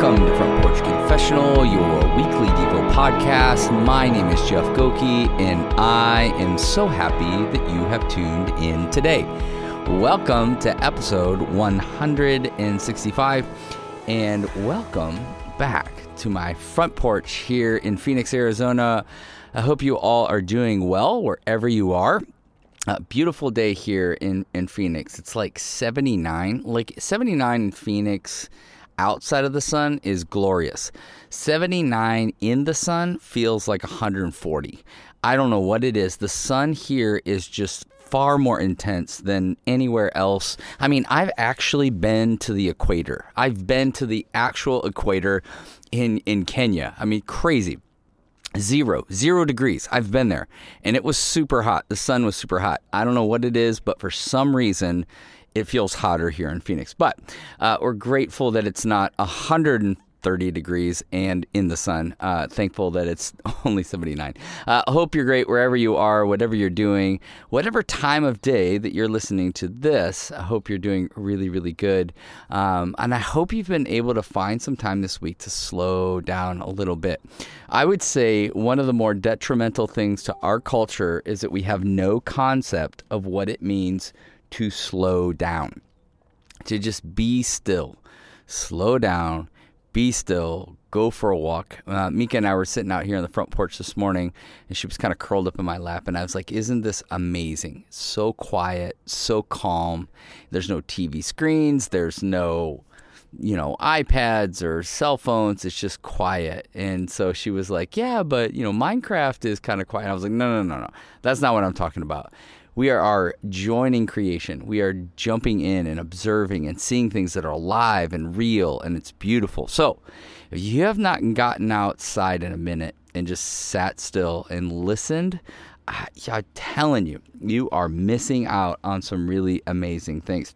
[0.00, 3.70] Welcome to Front Porch Confessional, your weekly Devo podcast.
[3.84, 8.90] My name is Jeff Gokee, and I am so happy that you have tuned in
[8.90, 9.24] today.
[10.00, 13.46] Welcome to episode 165,
[14.08, 15.20] and welcome
[15.58, 19.04] back to my front porch here in Phoenix, Arizona.
[19.52, 22.22] I hope you all are doing well wherever you are.
[22.86, 25.18] A beautiful day here in, in Phoenix.
[25.18, 26.62] It's like 79.
[26.64, 28.48] Like 79 in Phoenix
[29.00, 30.92] outside of the sun is glorious.
[31.30, 34.84] 79 in the sun feels like 140.
[35.24, 36.18] I don't know what it is.
[36.18, 40.58] The sun here is just far more intense than anywhere else.
[40.78, 43.24] I mean, I've actually been to the equator.
[43.36, 45.42] I've been to the actual equator
[45.90, 46.94] in in Kenya.
[46.98, 47.78] I mean, crazy.
[48.58, 49.88] Zero, zero degrees.
[49.92, 50.48] I've been there
[50.82, 51.86] and it was super hot.
[51.88, 52.82] The sun was super hot.
[52.92, 55.06] I don't know what it is, but for some reason,
[55.54, 56.94] it feels hotter here in Phoenix.
[56.94, 57.18] But
[57.58, 62.14] uh, we're grateful that it's not 130 degrees and in the sun.
[62.20, 63.32] Uh, thankful that it's
[63.64, 64.34] only 79.
[64.66, 68.94] Uh, hope you're great wherever you are, whatever you're doing, whatever time of day that
[68.94, 70.30] you're listening to this.
[70.30, 72.12] I hope you're doing really, really good.
[72.50, 76.20] Um, and I hope you've been able to find some time this week to slow
[76.20, 77.20] down a little bit.
[77.68, 81.62] I would say one of the more detrimental things to our culture is that we
[81.62, 84.12] have no concept of what it means
[84.50, 85.80] to slow down,
[86.64, 87.96] to just be still,
[88.46, 89.48] slow down,
[89.92, 91.78] be still, go for a walk.
[91.86, 94.32] Uh, Mika and I were sitting out here on the front porch this morning,
[94.68, 96.82] and she was kind of curled up in my lap, and I was like, "Isn't
[96.82, 97.84] this amazing?
[97.90, 100.08] So quiet, so calm.
[100.50, 101.88] There's no TV screens.
[101.88, 102.84] There's no."
[103.38, 105.64] you know, iPads or cell phones.
[105.64, 106.68] It's just quiet.
[106.74, 110.04] And so she was like, Yeah, but, you know, Minecraft is kind of quiet.
[110.04, 110.90] And I was like, No, no, no, no.
[111.22, 112.32] That's not what I'm talking about.
[112.80, 114.64] We are, are joining creation.
[114.64, 118.96] We are jumping in and observing and seeing things that are alive and real, and
[118.96, 119.68] it's beautiful.
[119.68, 119.98] So,
[120.50, 125.40] if you have not gotten outside in a minute and just sat still and listened,
[125.88, 130.54] I, I'm telling you, you are missing out on some really amazing things.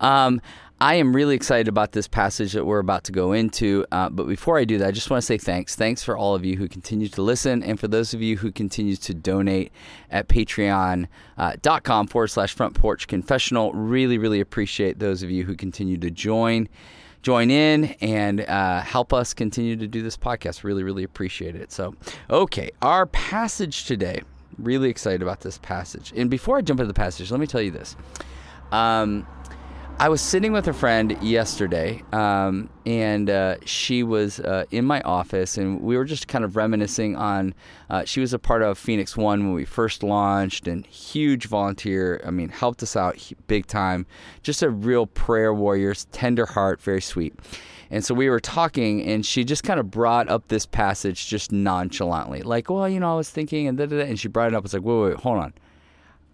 [0.00, 0.42] Um,
[0.78, 3.86] I am really excited about this passage that we're about to go into.
[3.90, 5.74] Uh, but before I do that, I just want to say thanks.
[5.74, 8.52] Thanks for all of you who continue to listen and for those of you who
[8.52, 9.72] continue to donate
[10.10, 13.72] at patreon.com uh, forward slash front porch confessional.
[13.72, 16.68] Really, really appreciate those of you who continue to join.
[17.22, 20.62] Join in and uh, help us continue to do this podcast.
[20.62, 21.72] Really, really appreciate it.
[21.72, 21.94] So,
[22.28, 24.22] okay, our passage today.
[24.58, 26.12] Really excited about this passage.
[26.16, 27.96] And before I jump into the passage, let me tell you this.
[28.72, 29.26] Um,
[29.98, 35.00] I was sitting with a friend yesterday, um, and uh, she was uh, in my
[35.00, 37.54] office, and we were just kind of reminiscing on.
[37.88, 42.20] Uh, she was a part of Phoenix One when we first launched, and huge volunteer.
[42.26, 44.04] I mean, helped us out big time.
[44.42, 47.34] Just a real prayer warrior, tender heart, very sweet.
[47.90, 51.52] And so we were talking, and she just kind of brought up this passage just
[51.52, 54.04] nonchalantly, like, "Well, you know, I was thinking," and da da da.
[54.04, 54.60] And she brought it up.
[54.60, 55.54] I was like, "Wait, wait, hold on."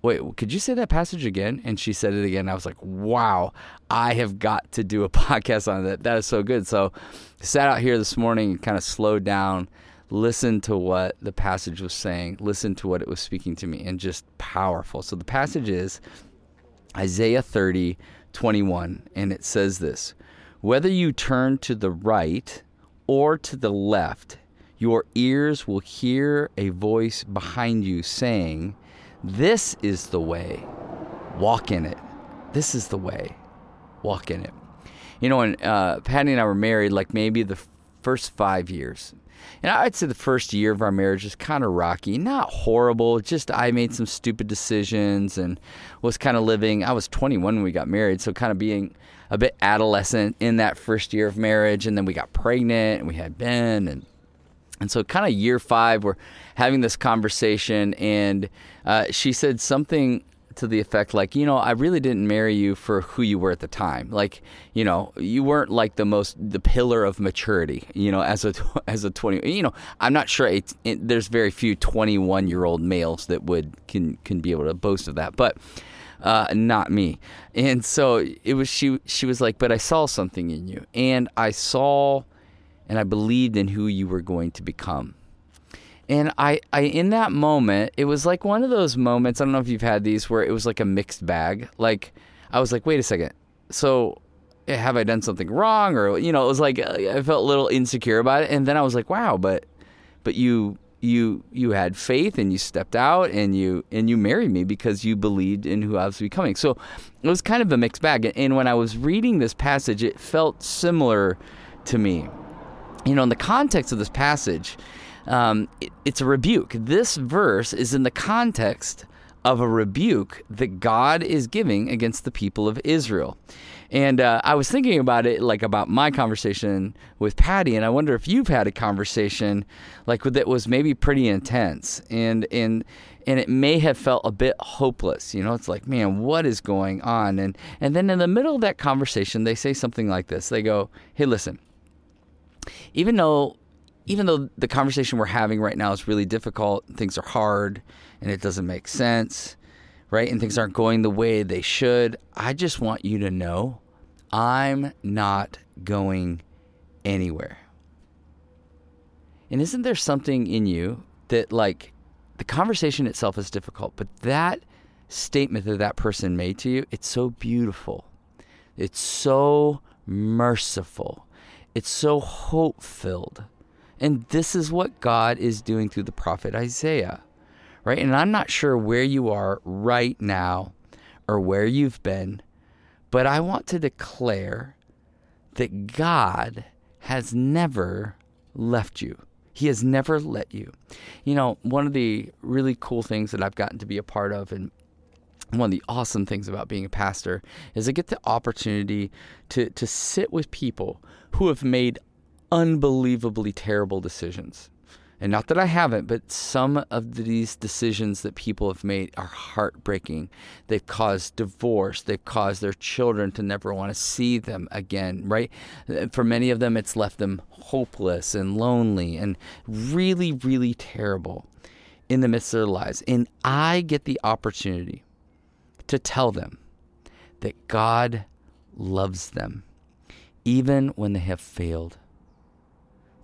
[0.03, 1.63] Wait, could you say that passage again?
[1.65, 2.49] And she said it again.
[2.49, 3.53] I was like, wow,
[3.89, 6.03] I have got to do a podcast on that.
[6.03, 6.67] That is so good.
[6.67, 6.93] So
[7.41, 9.69] sat out here this morning and kind of slowed down,
[10.11, 13.85] listened to what the passage was saying, listened to what it was speaking to me,
[13.85, 15.03] and just powerful.
[15.03, 16.01] So the passage is
[16.97, 17.97] Isaiah 30,
[18.33, 20.15] 21, and it says this
[20.61, 22.63] Whether you turn to the right
[23.07, 24.39] or to the left,
[24.79, 28.75] your ears will hear a voice behind you saying,
[29.25, 30.65] this is the way.
[31.39, 31.99] Walk in it.
[32.53, 33.37] This is the way.
[34.03, 34.53] Walk in it.
[35.21, 37.59] You know, when uh, Patty and I were married, like maybe the
[38.03, 39.15] first five years,
[39.63, 43.21] and I'd say the first year of our marriage is kind of rocky, not horrible.
[43.21, 45.61] Just I made some stupid decisions and
[46.01, 46.85] was kind of living.
[46.85, 48.95] I was 21 when we got married, so kind of being
[49.31, 51.87] a bit adolescent in that first year of marriage.
[51.87, 54.05] And then we got pregnant and we had Ben, and
[54.83, 56.17] and so, kind of year five, we're
[56.57, 58.51] having this conversation, and
[58.85, 60.25] uh, she said something
[60.57, 63.53] to the effect like, you know, I really didn't marry you for who you were
[63.53, 64.11] at the time.
[64.11, 64.43] Like,
[64.75, 67.85] you know, you weren't like the most the pillar of maturity.
[67.95, 68.55] You know, as a
[68.89, 70.49] as a twenty, you know, I'm not sure.
[70.49, 74.75] It, there's very few 21 year old males that would can can be able to
[74.75, 75.57] boast of that, but.
[76.21, 77.19] Uh, not me.
[77.53, 80.87] And so it was she she was like, but I saw something in you.
[80.95, 82.23] And I saw
[82.93, 85.15] and I believed in who you were going to become.
[86.11, 89.41] And I, I, in that moment, it was like one of those moments.
[89.41, 91.71] I don't know if you've had these where it was like a mixed bag.
[91.79, 92.13] Like
[92.51, 93.33] I was like, wait a second.
[93.71, 94.21] So
[94.69, 95.97] eh, have I done something wrong?
[95.97, 98.51] Or you know, it was like eh, I felt a little insecure about it.
[98.51, 99.65] And then I was like, wow, but,
[100.23, 104.51] but you, you, you had faith and you stepped out and you, and you married
[104.51, 106.57] me because you believed in who I was becoming.
[106.57, 106.77] So
[107.23, 108.31] it was kind of a mixed bag.
[108.37, 111.39] And when I was reading this passage, it felt similar
[111.87, 112.29] to me.
[113.05, 114.77] You know, in the context of this passage,
[115.27, 116.75] um, it, it's a rebuke.
[116.79, 119.07] This verse is in the context
[119.45, 123.37] of a rebuke that God is giving against the people of Israel.
[123.91, 127.91] And uh, I was thinking about it, like about my conversation with Patty, and I
[127.91, 129.65] wonder if you've had a conversation
[130.07, 132.85] like that was maybe pretty intense, and and
[133.27, 135.35] and it may have felt a bit hopeless.
[135.35, 137.39] You know, it's like, man, what is going on?
[137.39, 140.49] And and then in the middle of that conversation, they say something like this.
[140.49, 141.59] They go, "Hey, listen,
[142.95, 143.57] even though
[144.05, 147.81] even though the conversation we're having right now is really difficult, things are hard,
[148.21, 149.57] and it doesn't make sense."
[150.11, 150.31] Right?
[150.31, 152.19] And things aren't going the way they should.
[152.35, 153.81] I just want you to know
[154.31, 156.43] I'm not going
[157.05, 157.59] anywhere.
[159.51, 161.93] And isn't there something in you that, like,
[162.37, 164.61] the conversation itself is difficult, but that
[165.09, 168.07] statement that that person made to you, it's so beautiful.
[168.77, 171.27] It's so merciful.
[171.75, 173.45] It's so hope filled.
[174.01, 177.23] And this is what God is doing through the prophet Isaiah,
[177.85, 177.99] right?
[177.99, 180.73] And I'm not sure where you are right now
[181.29, 182.43] or where you've been
[183.13, 184.75] but I want to declare
[185.57, 186.65] that God
[187.01, 188.17] has never
[188.55, 189.19] left you.
[189.53, 190.73] He has never let you.
[191.23, 194.33] You know, one of the really cool things that I've gotten to be a part
[194.33, 194.71] of and
[195.53, 197.43] one of the awesome things about being a pastor
[197.75, 199.11] is I get the opportunity
[199.51, 201.03] to to sit with people
[201.33, 201.99] who have made
[202.51, 204.71] unbelievably terrible decisions.
[205.21, 209.27] And not that I haven't, but some of these decisions that people have made are
[209.27, 210.31] heartbreaking.
[210.67, 212.03] They've caused divorce.
[212.03, 215.49] They've caused their children to never want to see them again, right?
[216.11, 219.39] For many of them, it's left them hopeless and lonely and
[219.69, 221.47] really, really terrible
[222.09, 223.03] in the midst of their lives.
[223.07, 225.05] And I get the opportunity
[225.93, 226.59] to tell them
[227.41, 228.25] that God
[228.75, 229.63] loves them,
[230.45, 231.99] even when they have failed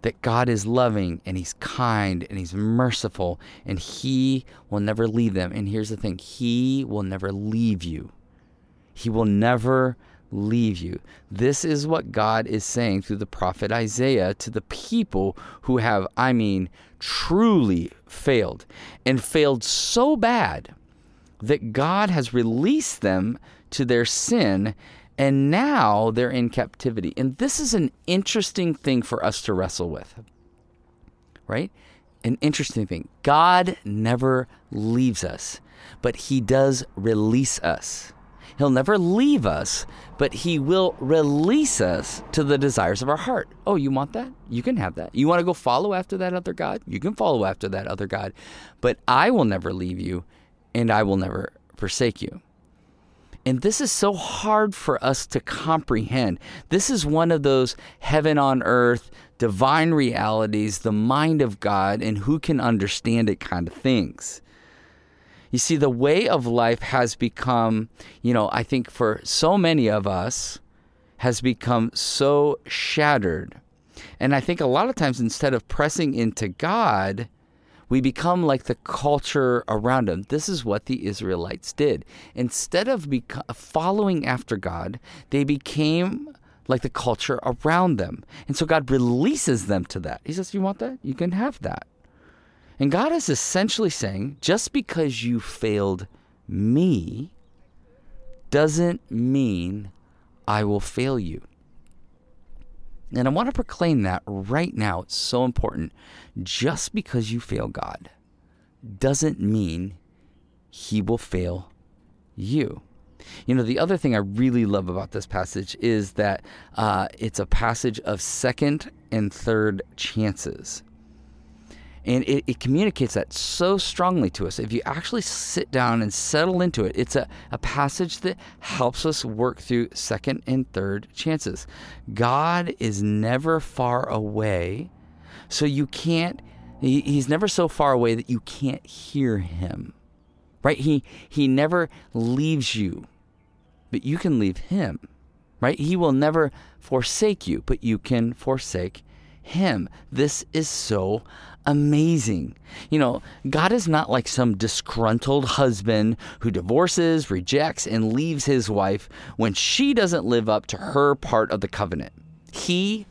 [0.02, 5.34] that God is loving and He's kind and He's merciful and He will never leave
[5.34, 5.52] them.
[5.52, 8.12] And here's the thing He will never leave you.
[8.94, 9.96] He will never
[10.30, 11.00] leave you.
[11.30, 16.06] This is what God is saying through the prophet Isaiah to the people who have,
[16.16, 16.68] I mean,
[16.98, 18.66] truly failed
[19.06, 20.74] and failed so bad
[21.40, 23.38] that God has released them
[23.70, 24.74] to their sin
[25.18, 27.12] and now they're in captivity.
[27.16, 30.14] And this is an interesting thing for us to wrestle with,
[31.48, 31.72] right?
[32.22, 33.08] An interesting thing.
[33.24, 35.60] God never leaves us,
[36.02, 38.12] but He does release us.
[38.58, 39.86] He'll never leave us,
[40.18, 43.48] but He will release us to the desires of our heart.
[43.66, 44.32] Oh, you want that?
[44.48, 45.14] You can have that.
[45.14, 46.82] You want to go follow after that other God?
[46.86, 48.32] You can follow after that other God.
[48.80, 50.24] But I will never leave you,
[50.74, 52.40] and I will never forsake you.
[53.46, 56.38] And this is so hard for us to comprehend.
[56.68, 62.18] This is one of those heaven on earth, divine realities, the mind of God, and
[62.18, 64.42] who can understand it kind of things.
[65.50, 67.88] You see, the way of life has become,
[68.20, 70.58] you know, I think for so many of us,
[71.18, 73.60] has become so shattered.
[74.20, 77.28] And I think a lot of times instead of pressing into God,
[77.88, 80.24] we become like the culture around them.
[80.28, 82.04] This is what the Israelites did.
[82.34, 86.28] Instead of beco- following after God, they became
[86.66, 88.24] like the culture around them.
[88.46, 90.20] And so God releases them to that.
[90.24, 90.98] He says, You want that?
[91.02, 91.86] You can have that.
[92.78, 96.06] And God is essentially saying, just because you failed
[96.46, 97.32] me
[98.50, 99.90] doesn't mean
[100.46, 101.42] I will fail you.
[103.14, 105.02] And I want to proclaim that right now.
[105.02, 105.92] It's so important.
[106.42, 108.10] Just because you fail God
[108.98, 109.96] doesn't mean
[110.70, 111.70] He will fail
[112.36, 112.82] you.
[113.46, 116.42] You know, the other thing I really love about this passage is that
[116.76, 120.82] uh, it's a passage of second and third chances.
[122.08, 124.58] And it, it communicates that so strongly to us.
[124.58, 129.04] If you actually sit down and settle into it, it's a, a passage that helps
[129.04, 131.66] us work through second and third chances.
[132.14, 134.90] God is never far away,
[135.50, 136.40] so you can't,
[136.80, 139.92] he, he's never so far away that you can't hear him.
[140.62, 140.78] Right?
[140.78, 143.06] He he never leaves you,
[143.90, 144.98] but you can leave him.
[145.60, 145.78] Right?
[145.78, 149.04] He will never forsake you, but you can forsake
[149.48, 149.88] him.
[150.12, 151.22] This is so
[151.66, 152.56] amazing.
[152.90, 158.70] You know, God is not like some disgruntled husband who divorces, rejects, and leaves his
[158.70, 162.12] wife when she doesn't live up to her part of the covenant.
[162.52, 163.06] He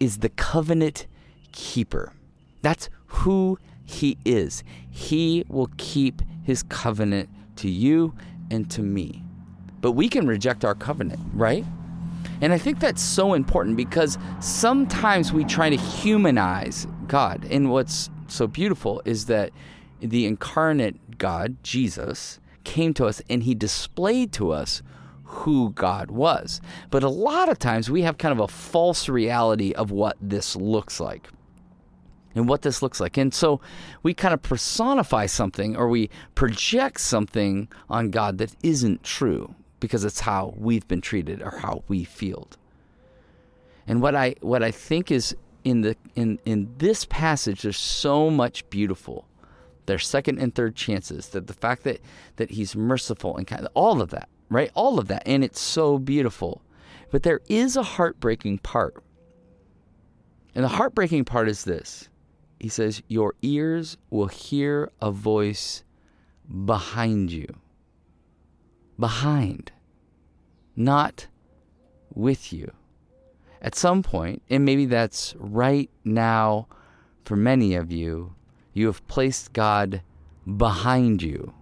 [0.00, 1.06] is the covenant
[1.52, 2.12] keeper.
[2.62, 4.64] That's who he is.
[4.90, 8.14] He will keep his covenant to you
[8.50, 9.22] and to me.
[9.80, 11.64] But we can reject our covenant, right?
[12.44, 17.46] And I think that's so important because sometimes we try to humanize God.
[17.50, 19.50] And what's so beautiful is that
[20.00, 24.82] the incarnate God, Jesus, came to us and he displayed to us
[25.22, 26.60] who God was.
[26.90, 30.54] But a lot of times we have kind of a false reality of what this
[30.54, 31.30] looks like
[32.34, 33.16] and what this looks like.
[33.16, 33.62] And so
[34.02, 40.02] we kind of personify something or we project something on God that isn't true because
[40.02, 42.48] it's how we've been treated or how we feel.
[43.86, 48.30] And what I what I think is in the in in this passage there's so
[48.30, 49.28] much beautiful.
[49.84, 51.28] There's second and third chances.
[51.28, 52.00] That the fact that
[52.36, 54.70] that he's merciful and kind all of that, right?
[54.72, 56.62] All of that and it's so beautiful.
[57.10, 59.04] But there is a heartbreaking part.
[60.54, 62.08] And the heartbreaking part is this
[62.58, 65.84] he says, Your ears will hear a voice
[66.64, 67.46] behind you.
[68.98, 69.72] Behind,
[70.76, 71.26] not
[72.14, 72.72] with you.
[73.60, 76.68] At some point, and maybe that's right now
[77.24, 78.34] for many of you,
[78.72, 80.02] you have placed God
[80.56, 81.54] behind you.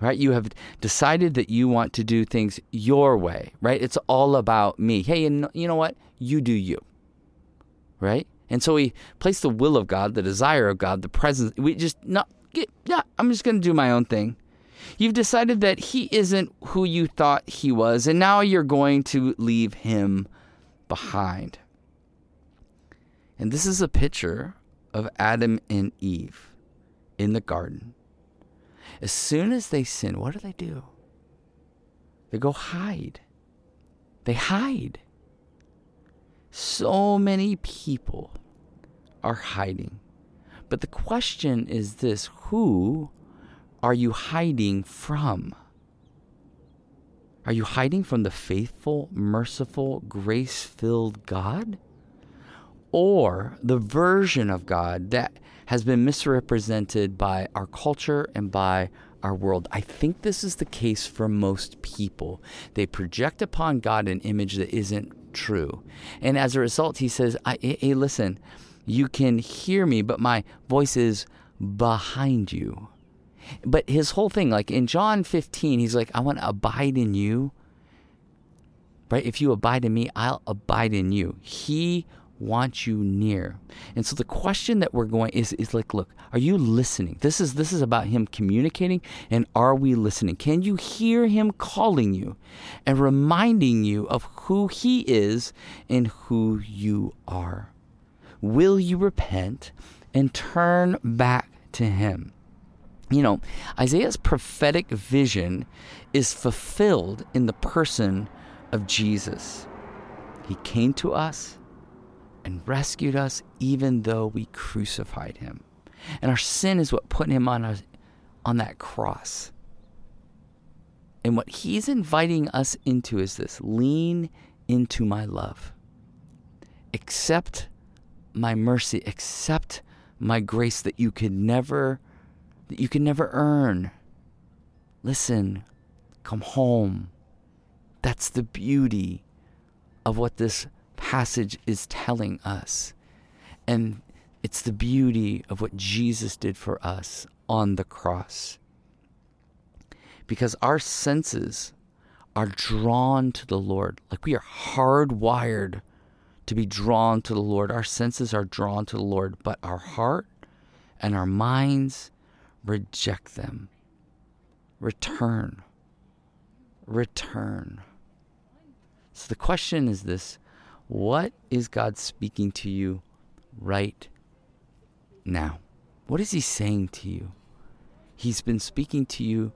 [0.00, 0.18] Right?
[0.18, 0.50] You have
[0.80, 3.80] decided that you want to do things your way, right?
[3.80, 5.02] It's all about me.
[5.02, 5.96] Hey, and you know what?
[6.18, 6.84] You do you.
[7.98, 8.26] Right?
[8.50, 11.52] And so we place the will of God, the desire of God, the presence.
[11.56, 14.36] We just not get, yeah, I'm just going to do my own thing.
[14.98, 19.34] You've decided that he isn't who you thought he was, and now you're going to
[19.38, 20.26] leave him
[20.88, 21.58] behind.
[23.38, 24.54] And this is a picture
[24.94, 26.52] of Adam and Eve
[27.18, 27.94] in the garden.
[29.02, 30.84] As soon as they sin, what do they do?
[32.30, 33.20] They go hide.
[34.24, 34.98] They hide.
[36.50, 38.32] So many people
[39.22, 40.00] are hiding.
[40.68, 43.10] But the question is this who
[43.86, 45.54] are you hiding from?
[47.44, 51.78] Are you hiding from the faithful, merciful, grace filled God?
[52.90, 58.90] Or the version of God that has been misrepresented by our culture and by
[59.22, 59.68] our world.
[59.70, 62.42] I think this is the case for most people.
[62.74, 65.84] They project upon God an image that isn't true.
[66.20, 68.40] And as a result, he says, Hey, listen,
[68.84, 71.24] you can hear me, but my voice is
[71.76, 72.88] behind you.
[73.64, 77.14] But his whole thing, like in John 15, he's like, I want to abide in
[77.14, 77.52] you.
[79.10, 79.24] Right?
[79.24, 81.36] If you abide in me, I'll abide in you.
[81.40, 82.06] He
[82.38, 83.58] wants you near.
[83.94, 87.18] And so the question that we're going is is like, look, are you listening?
[87.20, 89.00] This is this is about him communicating
[89.30, 90.36] and are we listening?
[90.36, 92.36] Can you hear him calling you
[92.84, 95.52] and reminding you of who he is
[95.88, 97.70] and who you are?
[98.40, 99.72] Will you repent
[100.12, 102.32] and turn back to him?
[103.10, 103.40] You know,
[103.78, 105.66] Isaiah's prophetic vision
[106.12, 108.28] is fulfilled in the person
[108.72, 109.68] of Jesus.
[110.48, 111.58] He came to us
[112.44, 115.62] and rescued us even though we crucified him.
[116.20, 117.76] And our sin is what put him on, a,
[118.44, 119.52] on that cross.
[121.24, 124.30] And what he's inviting us into is this lean
[124.68, 125.72] into my love.
[126.94, 127.68] Accept
[128.32, 129.82] my mercy, accept
[130.18, 132.00] my grace that you could never
[132.68, 133.90] that you can never earn.
[135.02, 135.64] Listen,
[136.22, 137.10] come home.
[138.02, 139.22] That's the beauty
[140.04, 142.94] of what this passage is telling us.
[143.66, 144.02] And
[144.42, 148.58] it's the beauty of what Jesus did for us on the cross.
[150.26, 151.72] Because our senses
[152.34, 155.80] are drawn to the Lord, like we are hardwired
[156.46, 157.72] to be drawn to the Lord.
[157.72, 160.26] Our senses are drawn to the Lord, but our heart
[161.00, 162.10] and our minds
[162.66, 163.68] reject them.
[164.80, 165.62] Return.
[166.86, 167.80] Return.
[169.12, 170.38] So the question is this
[170.88, 173.02] what is God speaking to you
[173.58, 174.06] right
[175.24, 175.58] now?
[176.06, 177.32] What is He saying to you?
[178.14, 179.52] He's been speaking to you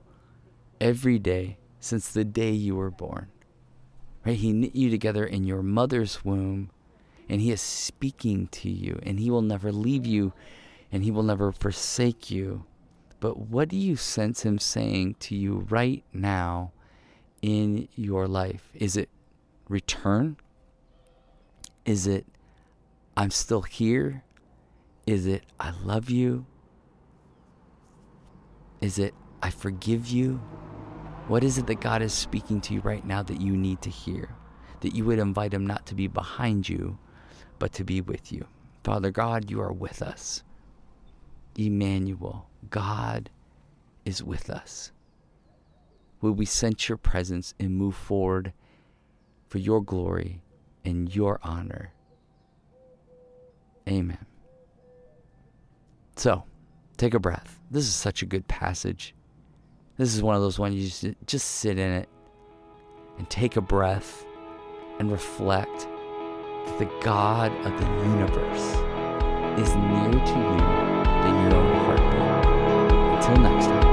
[0.79, 3.27] every day since the day you were born.
[4.25, 4.35] Right?
[4.35, 6.69] He knit you together in your mother's womb
[7.31, 10.33] and He is speaking to you, and He will never leave you,
[10.91, 12.65] and He will never forsake you.
[13.21, 16.73] But what do you sense Him saying to you right now
[17.41, 18.71] in your life?
[18.73, 19.09] Is it
[19.69, 20.37] return?
[21.85, 22.25] Is it
[23.15, 24.23] I'm still here?
[25.05, 26.47] Is it I love you?
[28.81, 29.13] Is it
[29.43, 30.41] I forgive you?
[31.27, 33.91] What is it that God is speaking to you right now that you need to
[33.91, 34.35] hear?
[34.79, 36.97] That you would invite Him not to be behind you,
[37.59, 38.47] but to be with you.
[38.83, 40.43] Father God, you are with us.
[41.55, 43.29] Emmanuel, God
[44.05, 44.91] is with us.
[46.21, 48.53] Will we sense your presence and move forward
[49.51, 50.41] for your glory
[50.85, 51.91] and your honor.
[53.87, 54.25] Amen.
[56.15, 56.43] So,
[56.95, 57.59] take a breath.
[57.69, 59.13] This is such a good passage.
[59.97, 62.07] This is one of those ones you just, sit in it
[63.17, 64.25] and take a breath
[64.99, 65.79] and reflect
[66.65, 68.69] that the God of the universe
[69.59, 72.21] is near to you than your own heartbeat.
[73.15, 73.90] Until next time.